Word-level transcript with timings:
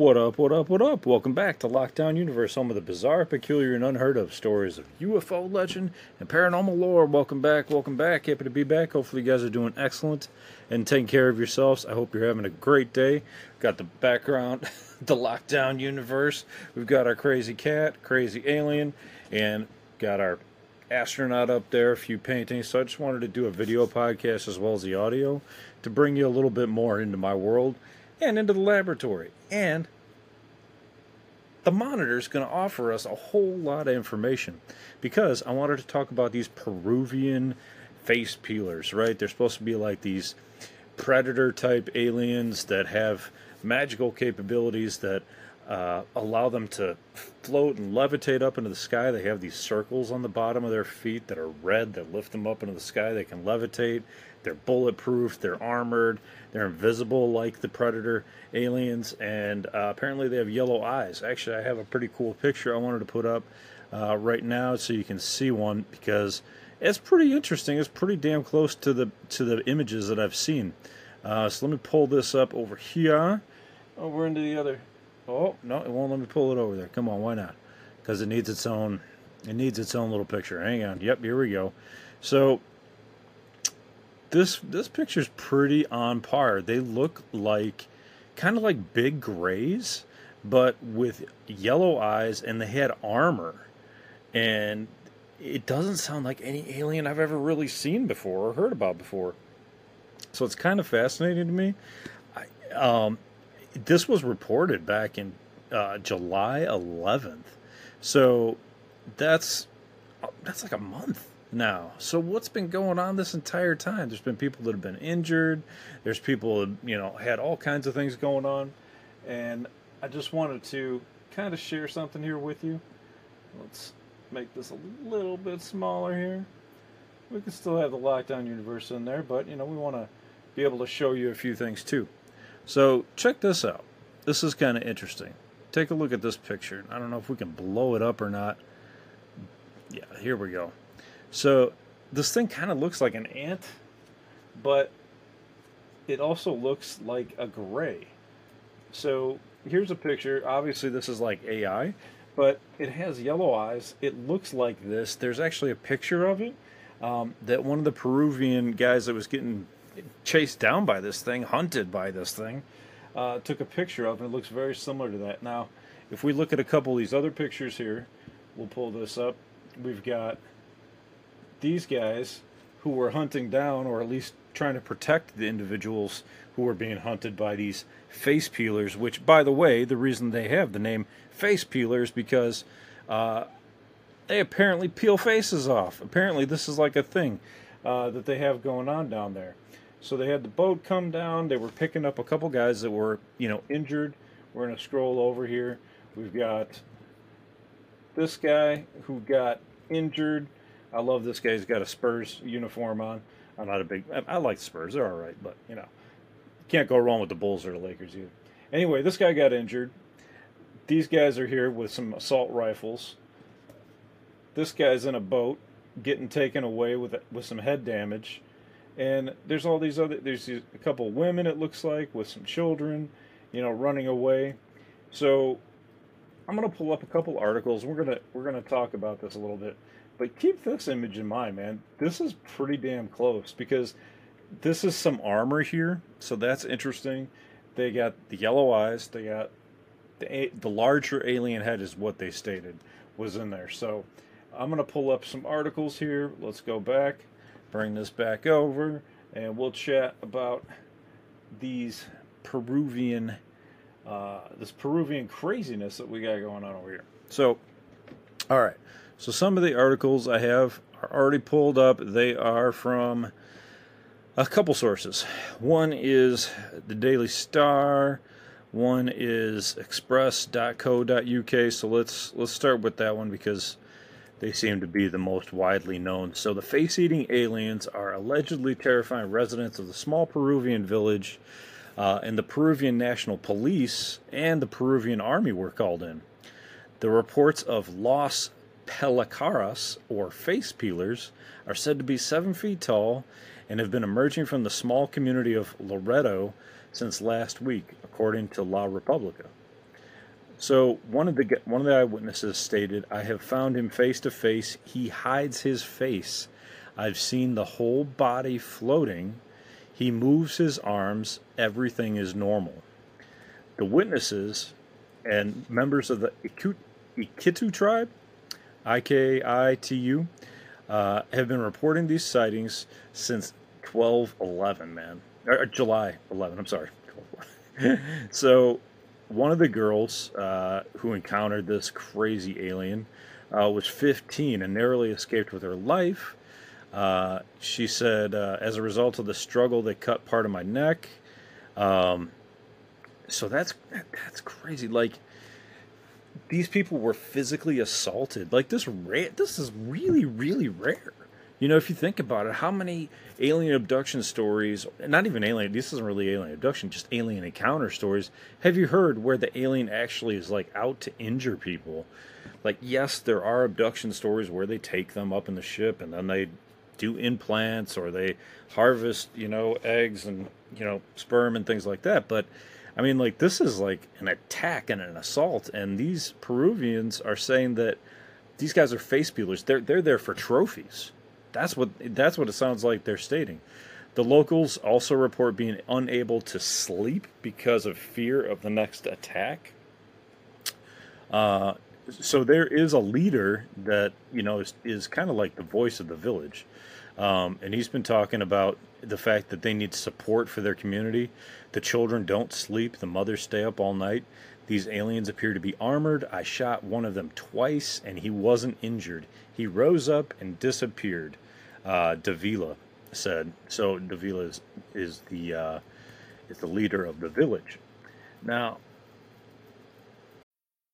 What 0.00 0.16
up, 0.16 0.38
what 0.38 0.50
up, 0.50 0.70
what 0.70 0.80
up? 0.80 1.04
Welcome 1.04 1.34
back 1.34 1.58
to 1.58 1.68
Lockdown 1.68 2.16
Universe, 2.16 2.54
home 2.54 2.70
of 2.70 2.74
the 2.74 2.80
bizarre, 2.80 3.26
peculiar, 3.26 3.74
and 3.74 3.84
unheard 3.84 4.16
of 4.16 4.32
stories 4.32 4.78
of 4.78 4.86
UFO 4.98 5.52
legend 5.52 5.90
and 6.18 6.26
paranormal 6.26 6.78
lore. 6.78 7.04
Welcome 7.04 7.42
back, 7.42 7.68
welcome 7.68 7.98
back. 7.98 8.24
Happy 8.24 8.44
to 8.44 8.48
be 8.48 8.62
back. 8.62 8.94
Hopefully, 8.94 9.20
you 9.20 9.30
guys 9.30 9.44
are 9.44 9.50
doing 9.50 9.74
excellent 9.76 10.28
and 10.70 10.86
taking 10.86 11.06
care 11.06 11.28
of 11.28 11.36
yourselves. 11.36 11.84
I 11.84 11.92
hope 11.92 12.14
you're 12.14 12.26
having 12.26 12.46
a 12.46 12.48
great 12.48 12.94
day. 12.94 13.22
Got 13.58 13.76
the 13.76 13.84
background, 13.84 14.62
the 15.02 15.14
Lockdown 15.14 15.80
Universe. 15.80 16.46
We've 16.74 16.86
got 16.86 17.06
our 17.06 17.14
crazy 17.14 17.52
cat, 17.52 18.02
crazy 18.02 18.42
alien, 18.46 18.94
and 19.30 19.66
got 19.98 20.18
our 20.18 20.38
astronaut 20.90 21.50
up 21.50 21.68
there, 21.68 21.92
a 21.92 21.96
few 21.98 22.16
paintings. 22.16 22.68
So 22.68 22.80
I 22.80 22.84
just 22.84 23.00
wanted 23.00 23.20
to 23.20 23.28
do 23.28 23.44
a 23.44 23.50
video 23.50 23.86
podcast 23.86 24.48
as 24.48 24.58
well 24.58 24.72
as 24.72 24.80
the 24.80 24.94
audio 24.94 25.42
to 25.82 25.90
bring 25.90 26.16
you 26.16 26.26
a 26.26 26.32
little 26.32 26.48
bit 26.48 26.70
more 26.70 27.02
into 27.02 27.18
my 27.18 27.34
world 27.34 27.74
and 28.20 28.38
into 28.38 28.52
the 28.52 28.60
laboratory. 28.60 29.30
And 29.50 29.88
the 31.64 31.72
monitor 31.72 32.18
is 32.18 32.28
going 32.28 32.46
to 32.46 32.52
offer 32.52 32.92
us 32.92 33.04
a 33.04 33.14
whole 33.14 33.56
lot 33.56 33.86
of 33.88 33.94
information 33.94 34.60
because 35.00 35.42
I 35.42 35.52
wanted 35.52 35.78
to 35.78 35.86
talk 35.86 36.10
about 36.10 36.32
these 36.32 36.48
Peruvian 36.48 37.54
face 38.04 38.36
peelers, 38.40 38.94
right? 38.94 39.18
They're 39.18 39.28
supposed 39.28 39.58
to 39.58 39.64
be 39.64 39.76
like 39.76 40.00
these 40.00 40.34
predator 40.96 41.52
type 41.52 41.90
aliens 41.94 42.64
that 42.64 42.86
have 42.86 43.30
magical 43.62 44.10
capabilities 44.10 44.98
that 44.98 45.22
uh, 45.70 46.02
allow 46.16 46.48
them 46.48 46.66
to 46.66 46.96
float 47.14 47.76
and 47.78 47.94
levitate 47.94 48.42
up 48.42 48.58
into 48.58 48.68
the 48.68 48.76
sky. 48.76 49.12
They 49.12 49.22
have 49.22 49.40
these 49.40 49.54
circles 49.54 50.10
on 50.10 50.20
the 50.20 50.28
bottom 50.28 50.64
of 50.64 50.72
their 50.72 50.84
feet 50.84 51.28
that 51.28 51.38
are 51.38 51.48
red 51.48 51.94
that 51.94 52.12
lift 52.12 52.32
them 52.32 52.44
up 52.44 52.64
into 52.64 52.74
the 52.74 52.80
sky. 52.80 53.12
They 53.12 53.22
can 53.22 53.44
levitate. 53.44 54.02
They're 54.42 54.54
bulletproof. 54.54 55.40
They're 55.40 55.62
armored. 55.62 56.18
They're 56.50 56.66
invisible 56.66 57.30
like 57.30 57.60
the 57.60 57.68
predator 57.68 58.24
aliens, 58.52 59.12
and 59.20 59.66
uh, 59.66 59.92
apparently 59.96 60.26
they 60.26 60.38
have 60.38 60.50
yellow 60.50 60.82
eyes. 60.82 61.22
Actually, 61.22 61.56
I 61.56 61.62
have 61.62 61.78
a 61.78 61.84
pretty 61.84 62.08
cool 62.08 62.34
picture 62.34 62.74
I 62.74 62.78
wanted 62.78 62.98
to 62.98 63.04
put 63.04 63.24
up 63.24 63.44
uh, 63.92 64.16
right 64.16 64.42
now 64.42 64.74
so 64.74 64.92
you 64.92 65.04
can 65.04 65.20
see 65.20 65.52
one 65.52 65.84
because 65.92 66.42
it's 66.80 66.98
pretty 66.98 67.32
interesting. 67.32 67.78
It's 67.78 67.86
pretty 67.86 68.16
damn 68.16 68.42
close 68.42 68.74
to 68.76 68.92
the 68.92 69.12
to 69.28 69.44
the 69.44 69.64
images 69.68 70.08
that 70.08 70.18
I've 70.18 70.34
seen. 70.34 70.72
Uh, 71.22 71.48
so 71.48 71.66
let 71.66 71.72
me 71.72 71.78
pull 71.80 72.08
this 72.08 72.34
up 72.34 72.52
over 72.54 72.74
here, 72.74 73.42
over 73.96 74.26
into 74.26 74.40
the 74.40 74.56
other 74.56 74.80
Oh 75.30 75.54
no, 75.62 75.78
it 75.78 75.88
won't 75.88 76.10
let 76.10 76.18
me 76.18 76.26
pull 76.26 76.50
it 76.50 76.58
over 76.58 76.76
there. 76.76 76.88
Come 76.88 77.08
on, 77.08 77.20
why 77.20 77.34
not? 77.34 77.54
Because 78.02 78.20
it 78.20 78.26
needs 78.26 78.48
its 78.48 78.66
own. 78.66 79.00
It 79.46 79.54
needs 79.54 79.78
its 79.78 79.94
own 79.94 80.10
little 80.10 80.24
picture. 80.26 80.62
Hang 80.62 80.82
on. 80.82 81.00
Yep, 81.00 81.22
here 81.22 81.38
we 81.38 81.50
go. 81.50 81.72
So 82.20 82.60
this 84.30 84.58
this 84.58 84.88
picture's 84.88 85.28
pretty 85.36 85.86
on 85.86 86.20
par. 86.20 86.60
They 86.62 86.80
look 86.80 87.22
like 87.32 87.86
kind 88.34 88.56
of 88.56 88.62
like 88.62 88.92
big 88.92 89.20
grays, 89.20 90.04
but 90.44 90.76
with 90.82 91.24
yellow 91.46 91.98
eyes, 91.98 92.42
and 92.42 92.60
they 92.60 92.66
had 92.66 92.92
armor. 93.02 93.66
And 94.34 94.88
it 95.40 95.64
doesn't 95.64 95.96
sound 95.96 96.24
like 96.24 96.40
any 96.42 96.76
alien 96.76 97.06
I've 97.06 97.18
ever 97.20 97.38
really 97.38 97.68
seen 97.68 98.06
before 98.06 98.48
or 98.48 98.52
heard 98.54 98.72
about 98.72 98.98
before. 98.98 99.34
So 100.32 100.44
it's 100.44 100.54
kind 100.54 100.80
of 100.80 100.86
fascinating 100.86 101.46
to 101.46 101.52
me. 101.52 101.74
I, 102.36 102.74
um, 102.74 103.18
this 103.72 104.08
was 104.08 104.24
reported 104.24 104.84
back 104.84 105.18
in 105.18 105.32
uh, 105.70 105.98
July 105.98 106.60
11th, 106.60 107.44
so 108.00 108.56
that's 109.16 109.66
that's 110.42 110.62
like 110.62 110.72
a 110.72 110.78
month 110.78 111.28
now. 111.52 111.92
So 111.98 112.18
what's 112.18 112.48
been 112.48 112.68
going 112.68 112.98
on 112.98 113.16
this 113.16 113.34
entire 113.34 113.74
time? 113.74 114.08
There's 114.08 114.20
been 114.20 114.36
people 114.36 114.64
that 114.64 114.72
have 114.72 114.80
been 114.80 114.98
injured. 114.98 115.62
There's 116.04 116.18
people 116.18 116.60
that 116.60 116.76
you 116.84 116.98
know 116.98 117.12
had 117.12 117.38
all 117.38 117.56
kinds 117.56 117.86
of 117.86 117.94
things 117.94 118.16
going 118.16 118.44
on, 118.44 118.72
and 119.26 119.66
I 120.02 120.08
just 120.08 120.32
wanted 120.32 120.62
to 120.64 121.00
kind 121.30 121.54
of 121.54 121.60
share 121.60 121.88
something 121.88 122.22
here 122.22 122.38
with 122.38 122.64
you. 122.64 122.80
Let's 123.60 123.92
make 124.30 124.52
this 124.54 124.70
a 124.70 125.08
little 125.08 125.36
bit 125.36 125.60
smaller 125.60 126.16
here. 126.16 126.46
We 127.30 127.40
can 127.40 127.52
still 127.52 127.78
have 127.78 127.92
the 127.92 127.98
lockdown 127.98 128.46
universe 128.46 128.90
in 128.90 129.04
there, 129.04 129.22
but 129.22 129.48
you 129.48 129.56
know 129.56 129.64
we 129.64 129.76
want 129.76 129.96
to 129.96 130.08
be 130.54 130.64
able 130.64 130.78
to 130.78 130.86
show 130.86 131.12
you 131.12 131.30
a 131.30 131.34
few 131.34 131.54
things 131.54 131.84
too. 131.84 132.08
So 132.70 133.04
check 133.16 133.40
this 133.40 133.64
out. 133.64 133.82
This 134.26 134.44
is 134.44 134.54
kind 134.54 134.76
of 134.76 134.84
interesting. 134.84 135.34
Take 135.72 135.90
a 135.90 135.94
look 135.94 136.12
at 136.12 136.22
this 136.22 136.36
picture. 136.36 136.84
I 136.88 137.00
don't 137.00 137.10
know 137.10 137.18
if 137.18 137.28
we 137.28 137.34
can 137.34 137.50
blow 137.50 137.96
it 137.96 138.00
up 138.00 138.20
or 138.20 138.30
not. 138.30 138.58
Yeah, 139.90 140.04
here 140.20 140.36
we 140.36 140.52
go. 140.52 140.70
So 141.32 141.72
this 142.12 142.32
thing 142.32 142.46
kind 142.46 142.70
of 142.70 142.78
looks 142.78 143.00
like 143.00 143.16
an 143.16 143.26
ant, 143.26 143.66
but 144.62 144.92
it 146.06 146.20
also 146.20 146.54
looks 146.54 147.00
like 147.04 147.34
a 147.38 147.48
gray. 147.48 148.06
So 148.92 149.40
here's 149.68 149.90
a 149.90 149.96
picture. 149.96 150.40
Obviously, 150.46 150.90
this 150.90 151.08
is 151.08 151.20
like 151.20 151.42
AI, 151.42 151.92
but 152.36 152.60
it 152.78 152.92
has 152.92 153.20
yellow 153.20 153.52
eyes. 153.52 153.96
It 154.00 154.28
looks 154.28 154.54
like 154.54 154.80
this. 154.88 155.16
There's 155.16 155.40
actually 155.40 155.72
a 155.72 155.76
picture 155.76 156.24
of 156.24 156.40
it 156.40 156.54
um, 157.02 157.34
that 157.46 157.64
one 157.64 157.78
of 157.80 157.84
the 157.84 157.90
Peruvian 157.90 158.70
guys 158.74 159.06
that 159.06 159.14
was 159.14 159.26
getting 159.26 159.66
chased 160.24 160.58
down 160.58 160.84
by 160.84 161.00
this 161.00 161.22
thing, 161.22 161.42
hunted 161.42 161.90
by 161.90 162.10
this 162.10 162.32
thing, 162.32 162.62
uh, 163.14 163.38
took 163.40 163.60
a 163.60 163.64
picture 163.64 164.06
of, 164.06 164.20
and 164.20 164.30
it 164.30 164.34
looks 164.34 164.48
very 164.48 164.74
similar 164.74 165.10
to 165.10 165.18
that. 165.18 165.42
Now, 165.42 165.68
if 166.10 166.24
we 166.24 166.32
look 166.32 166.52
at 166.52 166.60
a 166.60 166.64
couple 166.64 166.92
of 166.92 166.98
these 166.98 167.14
other 167.14 167.30
pictures 167.30 167.76
here, 167.76 168.06
we'll 168.56 168.66
pull 168.66 168.90
this 168.90 169.16
up. 169.18 169.36
We've 169.82 170.02
got 170.02 170.38
these 171.60 171.86
guys 171.86 172.40
who 172.80 172.90
were 172.90 173.10
hunting 173.10 173.50
down, 173.50 173.86
or 173.86 174.00
at 174.00 174.08
least 174.08 174.34
trying 174.54 174.74
to 174.74 174.80
protect 174.80 175.36
the 175.36 175.46
individuals 175.46 176.22
who 176.56 176.62
were 176.62 176.74
being 176.74 176.98
hunted 176.98 177.36
by 177.36 177.54
these 177.54 177.84
face 178.08 178.48
peelers. 178.48 178.96
Which, 178.96 179.24
by 179.24 179.42
the 179.42 179.52
way, 179.52 179.84
the 179.84 179.96
reason 179.96 180.30
they 180.30 180.48
have 180.48 180.72
the 180.72 180.78
name 180.78 181.06
face 181.30 181.64
peelers 181.64 182.10
because 182.10 182.64
uh, 183.08 183.44
they 184.26 184.40
apparently 184.40 184.88
peel 184.88 185.18
faces 185.18 185.68
off. 185.68 186.00
Apparently, 186.00 186.44
this 186.44 186.68
is 186.68 186.78
like 186.78 186.96
a 186.96 187.02
thing 187.02 187.40
uh, 187.84 188.10
that 188.10 188.26
they 188.26 188.38
have 188.38 188.62
going 188.62 188.88
on 188.88 189.08
down 189.08 189.34
there. 189.34 189.54
So 190.00 190.16
they 190.16 190.28
had 190.28 190.42
the 190.42 190.48
boat 190.48 190.82
come 190.82 191.10
down. 191.10 191.48
They 191.48 191.56
were 191.56 191.68
picking 191.68 192.04
up 192.04 192.18
a 192.18 192.24
couple 192.24 192.48
guys 192.48 192.80
that 192.80 192.90
were, 192.90 193.20
you 193.38 193.48
know, 193.48 193.62
injured. 193.68 194.14
We're 194.54 194.66
going 194.66 194.76
to 194.76 194.82
scroll 194.82 195.18
over 195.20 195.46
here. 195.46 195.78
We've 196.16 196.32
got 196.32 196.80
this 198.14 198.36
guy 198.36 198.84
who 199.02 199.20
got 199.20 199.60
injured. 199.90 200.46
I 200.92 201.00
love 201.00 201.24
this 201.24 201.38
guy. 201.38 201.52
He's 201.52 201.66
got 201.66 201.82
a 201.82 201.86
Spurs 201.86 202.40
uniform 202.44 203.00
on. 203.00 203.20
I'm 203.58 203.66
not 203.66 203.80
a 203.80 203.84
big. 203.84 204.04
I, 204.12 204.22
I 204.26 204.36
like 204.38 204.58
Spurs. 204.58 204.94
They're 204.94 205.06
all 205.06 205.20
right, 205.20 205.36
but 205.42 205.54
you 205.68 205.74
know, 205.74 205.86
can't 206.68 206.88
go 206.88 206.96
wrong 206.96 207.20
with 207.20 207.28
the 207.28 207.34
Bulls 207.34 207.66
or 207.66 207.72
the 207.72 207.78
Lakers 207.78 208.16
either. 208.16 208.30
Anyway, 208.72 209.02
this 209.02 209.16
guy 209.16 209.32
got 209.32 209.52
injured. 209.52 209.90
These 210.86 211.08
guys 211.08 211.38
are 211.38 211.46
here 211.46 211.70
with 211.70 211.92
some 211.92 212.14
assault 212.14 212.50
rifles. 212.50 213.16
This 214.54 214.72
guy's 214.72 215.04
in 215.04 215.14
a 215.14 215.20
boat, 215.20 215.58
getting 216.02 216.28
taken 216.28 216.64
away 216.64 216.96
with 216.96 217.14
with 217.30 217.44
some 217.44 217.58
head 217.58 217.84
damage 217.84 218.40
and 218.98 219.34
there's 219.46 219.66
all 219.66 219.78
these 219.78 219.98
other 219.98 220.18
there's 220.18 220.48
a 220.48 220.60
couple 220.82 221.10
women 221.10 221.46
it 221.46 221.58
looks 221.58 221.84
like 221.84 222.14
with 222.14 222.28
some 222.28 222.44
children 222.44 223.08
you 223.52 223.62
know 223.62 223.70
running 223.70 224.06
away. 224.06 224.54
So 225.10 225.58
i'm 226.48 226.56
going 226.56 226.68
to 226.68 226.76
pull 226.76 226.92
up 226.92 227.02
a 227.02 227.06
couple 227.06 227.38
articles. 227.38 227.84
We're 227.84 227.94
going 227.96 228.08
to 228.08 228.20
we're 228.32 228.44
going 228.44 228.62
to 228.62 228.68
talk 228.68 228.94
about 228.94 229.20
this 229.20 229.34
a 229.34 229.38
little 229.38 229.56
bit. 229.56 229.76
But 230.18 230.38
keep 230.38 230.62
this 230.64 230.88
image 230.88 231.18
in 231.18 231.26
mind 231.26 231.56
man. 231.56 231.82
This 231.98 232.20
is 232.20 232.34
pretty 232.56 232.76
damn 232.76 233.08
close 233.08 233.52
because 233.52 233.94
this 234.62 234.84
is 234.84 234.96
some 234.96 235.20
armor 235.22 235.62
here. 235.62 236.02
So 236.18 236.36
that's 236.36 236.64
interesting. 236.64 237.28
They 237.76 237.92
got 237.92 238.14
the 238.28 238.36
yellow 238.36 238.72
eyes. 238.72 239.08
They 239.08 239.24
got 239.24 239.50
the 240.18 240.50
the 240.60 240.70
larger 240.70 241.26
alien 241.26 241.62
head 241.62 241.80
is 241.80 241.96
what 241.96 242.18
they 242.18 242.30
stated 242.30 242.76
was 243.16 243.36
in 243.36 243.50
there. 243.50 243.68
So 243.68 244.04
i'm 244.56 244.68
going 244.68 244.84
to 244.84 244.92
pull 244.92 245.10
up 245.10 245.24
some 245.24 245.46
articles 245.46 245.98
here. 245.98 246.32
Let's 246.40 246.60
go 246.60 246.80
back 246.80 247.20
bring 247.70 247.94
this 247.94 248.10
back 248.10 248.46
over 248.46 249.02
and 249.32 249.56
we'll 249.56 249.70
chat 249.70 250.14
about 250.22 250.64
these 251.60 252.04
Peruvian, 252.42 253.34
uh, 254.06 254.40
this 254.58 254.72
Peruvian 254.72 255.28
craziness 255.28 255.96
that 255.98 256.08
we 256.08 256.20
got 256.20 256.38
going 256.40 256.64
on 256.64 256.74
over 256.74 256.90
here. 256.90 257.04
So, 257.28 257.58
all 258.48 258.60
right. 258.60 258.76
So 259.18 259.30
some 259.32 259.56
of 259.56 259.62
the 259.62 259.74
articles 259.74 260.26
I 260.26 260.38
have 260.38 260.80
are 261.02 261.12
already 261.12 261.38
pulled 261.38 261.78
up. 261.78 261.98
They 262.00 262.34
are 262.34 262.72
from 262.72 263.32
a 264.36 264.46
couple 264.46 264.74
sources. 264.74 265.22
One 265.58 265.92
is 265.92 266.50
the 266.86 266.94
Daily 266.94 267.28
Star. 267.28 268.20
One 268.72 269.10
is 269.14 269.76
express.co.uk. 269.76 271.72
So 271.72 271.88
let's 271.88 272.32
let's 272.34 272.52
start 272.52 272.80
with 272.80 272.96
that 272.96 273.16
one 273.16 273.30
because 273.30 273.76
they 274.40 274.52
seem 274.52 274.80
to 274.80 274.86
be 274.86 275.06
the 275.06 275.18
most 275.18 275.52
widely 275.52 275.98
known. 275.98 276.34
So, 276.34 276.52
the 276.52 276.62
face 276.62 276.98
eating 276.98 277.26
aliens 277.30 277.86
are 277.86 278.12
allegedly 278.12 278.74
terrifying 278.74 279.30
residents 279.30 279.78
of 279.78 279.86
the 279.86 279.94
small 279.94 280.26
Peruvian 280.26 280.84
village, 280.84 281.38
uh, 281.96 282.20
and 282.22 282.36
the 282.36 282.42
Peruvian 282.42 282.98
National 282.98 283.36
Police 283.36 284.18
and 284.32 284.60
the 284.60 284.66
Peruvian 284.66 285.20
Army 285.20 285.52
were 285.52 285.70
called 285.70 286.02
in. 286.02 286.22
The 287.00 287.10
reports 287.10 287.62
of 287.62 287.94
Los 287.94 288.50
Pelacaras, 288.86 289.98
or 290.08 290.30
face 290.30 290.72
peelers, 290.72 291.30
are 291.66 291.74
said 291.74 291.98
to 291.98 292.04
be 292.04 292.16
seven 292.16 292.54
feet 292.54 292.80
tall 292.80 293.24
and 293.68 293.78
have 293.78 293.90
been 293.90 294.02
emerging 294.02 294.46
from 294.46 294.64
the 294.64 294.70
small 294.70 295.06
community 295.06 295.54
of 295.54 295.76
Loreto 295.78 296.54
since 296.92 297.20
last 297.20 297.62
week, 297.62 297.90
according 298.02 298.48
to 298.48 298.62
La 298.62 298.86
República. 298.86 299.46
So 300.60 300.98
one 301.08 301.26
of 301.26 301.36
the 301.36 301.58
one 301.64 301.80
of 301.80 301.86
the 301.86 301.94
eyewitnesses 301.94 302.58
stated, 302.58 303.06
"I 303.10 303.22
have 303.22 303.40
found 303.40 303.78
him 303.78 303.88
face 303.88 304.20
to 304.20 304.30
face. 304.30 304.76
He 304.84 305.08
hides 305.08 305.62
his 305.62 305.82
face. 305.82 306.48
I've 306.98 307.18
seen 307.18 307.54
the 307.54 307.64
whole 307.64 308.04
body 308.04 308.58
floating. 308.58 309.40
He 309.90 310.10
moves 310.10 310.58
his 310.58 310.78
arms. 310.80 311.40
Everything 311.56 312.16
is 312.16 312.34
normal." 312.34 312.82
The 313.78 313.86
witnesses 313.86 314.74
and 315.24 315.64
members 315.70 316.10
of 316.10 316.20
the 316.20 316.32
Ikitu 317.16 317.72
tribe, 317.72 318.10
I 318.84 319.00
K 319.00 319.42
I 319.42 319.78
T 319.80 319.96
U, 319.96 320.28
uh, 320.90 321.22
have 321.32 321.48
been 321.48 321.62
reporting 321.62 322.06
these 322.06 322.24
sightings 322.24 322.86
since 323.14 323.54
1211, 323.82 324.94
man. 324.94 325.22
Or, 325.46 325.64
July 325.64 326.16
11, 326.30 326.58
I'm 326.58 326.66
sorry. 326.66 326.90
so, 328.30 328.78
one 329.30 329.52
of 329.52 329.58
the 329.58 329.68
girls 329.68 330.34
uh, 330.34 330.82
who 330.98 331.12
encountered 331.12 331.66
this 331.66 331.90
crazy 331.90 332.66
alien 332.66 333.06
uh, 333.56 333.70
was 333.70 333.86
15 333.86 334.60
and 334.60 334.74
narrowly 334.74 335.10
escaped 335.10 335.52
with 335.52 335.62
her 335.62 335.76
life. 335.76 336.36
Uh, 336.92 337.40
she 337.60 337.86
said, 337.86 338.34
uh, 338.34 338.56
as 338.60 338.76
a 338.76 338.82
result 338.82 339.20
of 339.20 339.26
the 339.26 339.34
struggle, 339.34 339.82
they 339.82 339.94
cut 339.94 340.24
part 340.26 340.44
of 340.44 340.50
my 340.50 340.64
neck. 340.64 341.08
Um, 341.76 342.32
so 343.28 343.48
that's 343.48 343.74
that's 344.24 344.40
crazy. 344.40 344.88
Like 344.88 345.12
these 346.48 346.68
people 346.68 346.98
were 346.98 347.14
physically 347.14 347.78
assaulted. 347.78 348.52
Like 348.52 348.68
this 348.68 348.88
rare. 348.88 349.30
This 349.30 349.60
is 349.60 349.70
really 349.70 350.24
really 350.24 350.68
rare. 350.68 351.12
You 351.60 351.68
know, 351.68 351.76
if 351.76 351.90
you 351.90 351.94
think 351.94 352.18
about 352.18 352.46
it, 352.46 352.54
how 352.54 352.70
many 352.70 353.10
alien 353.38 353.74
abduction 353.74 354.22
stories, 354.22 354.86
not 355.06 355.26
even 355.26 355.44
alien, 355.44 355.72
this 355.72 355.92
isn't 355.92 356.04
really 356.04 356.30
alien 356.30 356.54
abduction, 356.54 356.88
just 356.88 357.06
alien 357.12 357.44
encounter 357.44 357.90
stories, 357.90 358.30
have 358.60 358.78
you 358.78 358.86
heard 358.86 359.22
where 359.22 359.36
the 359.36 359.56
alien 359.56 359.90
actually 359.90 360.36
is 360.36 360.50
like 360.50 360.74
out 360.74 361.00
to 361.02 361.12
injure 361.18 361.56
people? 361.56 362.06
Like, 362.64 362.78
yes, 362.80 363.18
there 363.18 363.44
are 363.44 363.64
abduction 363.64 364.12
stories 364.12 364.50
where 364.50 364.66
they 364.66 364.78
take 364.78 365.12
them 365.12 365.32
up 365.34 365.48
in 365.48 365.54
the 365.54 365.62
ship 365.62 366.00
and 366.00 366.14
then 366.14 366.26
they 366.26 366.48
do 366.96 367.16
implants 367.18 367.96
or 367.96 368.10
they 368.10 368.36
harvest, 368.70 369.28
you 369.34 369.48
know, 369.48 369.76
eggs 369.84 370.24
and, 370.24 370.48
you 370.74 370.84
know, 370.84 371.02
sperm 371.14 371.56
and 371.56 371.66
things 371.66 371.86
like 371.86 372.02
that. 372.02 372.26
But 372.26 372.46
I 372.96 373.02
mean, 373.02 373.18
like 373.18 373.38
this 373.38 373.60
is 373.60 373.78
like 373.78 374.08
an 374.18 374.28
attack 374.28 374.90
and 374.90 375.00
an 375.00 375.16
assault, 375.16 375.68
and 375.70 375.98
these 375.98 376.34
Peruvians 376.40 377.20
are 377.20 377.36
saying 377.36 377.74
that 377.76 377.98
these 378.58 378.72
guys 378.72 378.92
are 378.92 378.98
face 378.98 379.30
peelers. 379.30 379.62
They're 379.62 379.80
they're 379.80 380.02
there 380.02 380.18
for 380.18 380.34
trophies. 380.34 381.12
That's 381.52 381.76
what 381.76 381.90
that's 382.14 382.38
what 382.38 382.48
it 382.48 382.52
sounds 382.52 382.84
like 382.84 383.04
they're 383.04 383.18
stating. 383.18 383.60
The 384.14 384.24
locals 384.24 384.76
also 384.78 385.14
report 385.14 385.56
being 385.56 385.78
unable 385.88 386.40
to 386.42 386.58
sleep 386.58 387.26
because 387.42 387.86
of 387.86 387.96
fear 387.96 388.42
of 388.42 388.62
the 388.62 388.70
next 388.70 389.06
attack. 389.06 389.72
Uh, 391.30 391.74
so 392.18 392.42
there 392.42 392.66
is 392.66 392.92
a 392.92 392.98
leader 392.98 393.66
that 393.76 394.12
you 394.32 394.42
know 394.42 394.60
is, 394.60 394.74
is 394.84 395.06
kind 395.06 395.30
of 395.30 395.36
like 395.36 395.54
the 395.54 395.62
voice 395.62 396.00
of 396.00 396.08
the 396.08 396.16
village, 396.16 396.66
um, 397.18 397.58
and 397.62 397.72
he's 397.72 397.88
been 397.88 398.02
talking 398.02 398.42
about 398.42 398.78
the 399.00 399.16
fact 399.16 399.48
that 399.50 399.62
they 399.62 399.74
need 399.74 399.94
support 399.94 400.48
for 400.48 400.60
their 400.60 400.74
community. 400.74 401.30
The 401.72 401.80
children 401.80 402.26
don't 402.26 402.52
sleep, 402.52 402.98
the 402.98 403.06
mothers 403.06 403.42
stay 403.42 403.62
up 403.62 403.78
all 403.78 403.94
night. 403.94 404.24
These 404.70 404.86
aliens 404.86 405.28
appear 405.28 405.52
to 405.52 405.58
be 405.58 405.74
armored. 405.80 406.28
I 406.30 406.44
shot 406.44 406.84
one 406.84 407.04
of 407.04 407.14
them 407.14 407.32
twice 407.34 408.00
and 408.04 408.20
he 408.20 408.30
wasn't 408.30 408.78
injured. 408.82 409.26
He 409.52 409.66
rose 409.66 410.08
up 410.08 410.32
and 410.40 410.60
disappeared, 410.60 411.36
uh, 411.84 412.14
Davila 412.14 412.76
said. 413.10 413.52
So 413.66 413.98
Davila 413.98 414.42
is, 414.42 414.60
is 414.94 415.22
the 415.28 415.54
uh, 415.54 415.78
is 416.48 416.58
the 416.58 416.68
leader 416.68 417.04
of 417.04 417.18
the 417.18 417.28
village. 417.28 417.80
Now, 418.44 418.78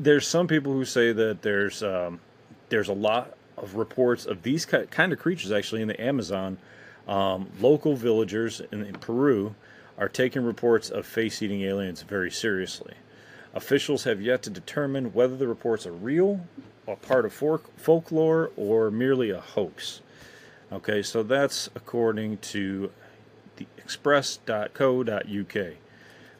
there's 0.00 0.26
some 0.26 0.46
people 0.46 0.72
who 0.72 0.86
say 0.86 1.12
that 1.12 1.42
there's 1.42 1.82
um, 1.82 2.20
there's 2.70 2.88
a 2.88 2.94
lot 2.94 3.36
of 3.58 3.74
reports 3.74 4.24
of 4.24 4.42
these 4.42 4.64
kind 4.64 5.12
of 5.12 5.18
creatures 5.18 5.52
actually 5.52 5.82
in 5.82 5.88
the 5.88 6.00
Amazon. 6.00 6.58
Um, 7.06 7.50
local 7.60 7.96
villagers 7.96 8.62
in, 8.72 8.84
in, 8.84 8.94
Peru 8.94 9.54
are 9.98 10.08
taking 10.08 10.42
reports 10.42 10.90
of 10.90 11.04
face 11.04 11.42
eating 11.42 11.62
aliens 11.62 12.02
very 12.02 12.30
seriously. 12.30 12.94
Officials 13.52 14.04
have 14.04 14.22
yet 14.22 14.42
to 14.44 14.50
determine 14.50 15.12
whether 15.12 15.36
the 15.36 15.48
reports 15.48 15.86
are 15.86 15.92
real, 15.92 16.40
a 16.86 16.96
part 16.96 17.24
of 17.24 17.32
folklore, 17.32 18.52
or 18.56 18.90
merely 18.90 19.30
a 19.30 19.40
hoax. 19.40 20.02
Okay, 20.72 21.02
so 21.02 21.22
that's 21.22 21.68
according 21.74 22.38
to 22.38 22.92
the 23.56 23.66
express.co.uk. 23.76 25.66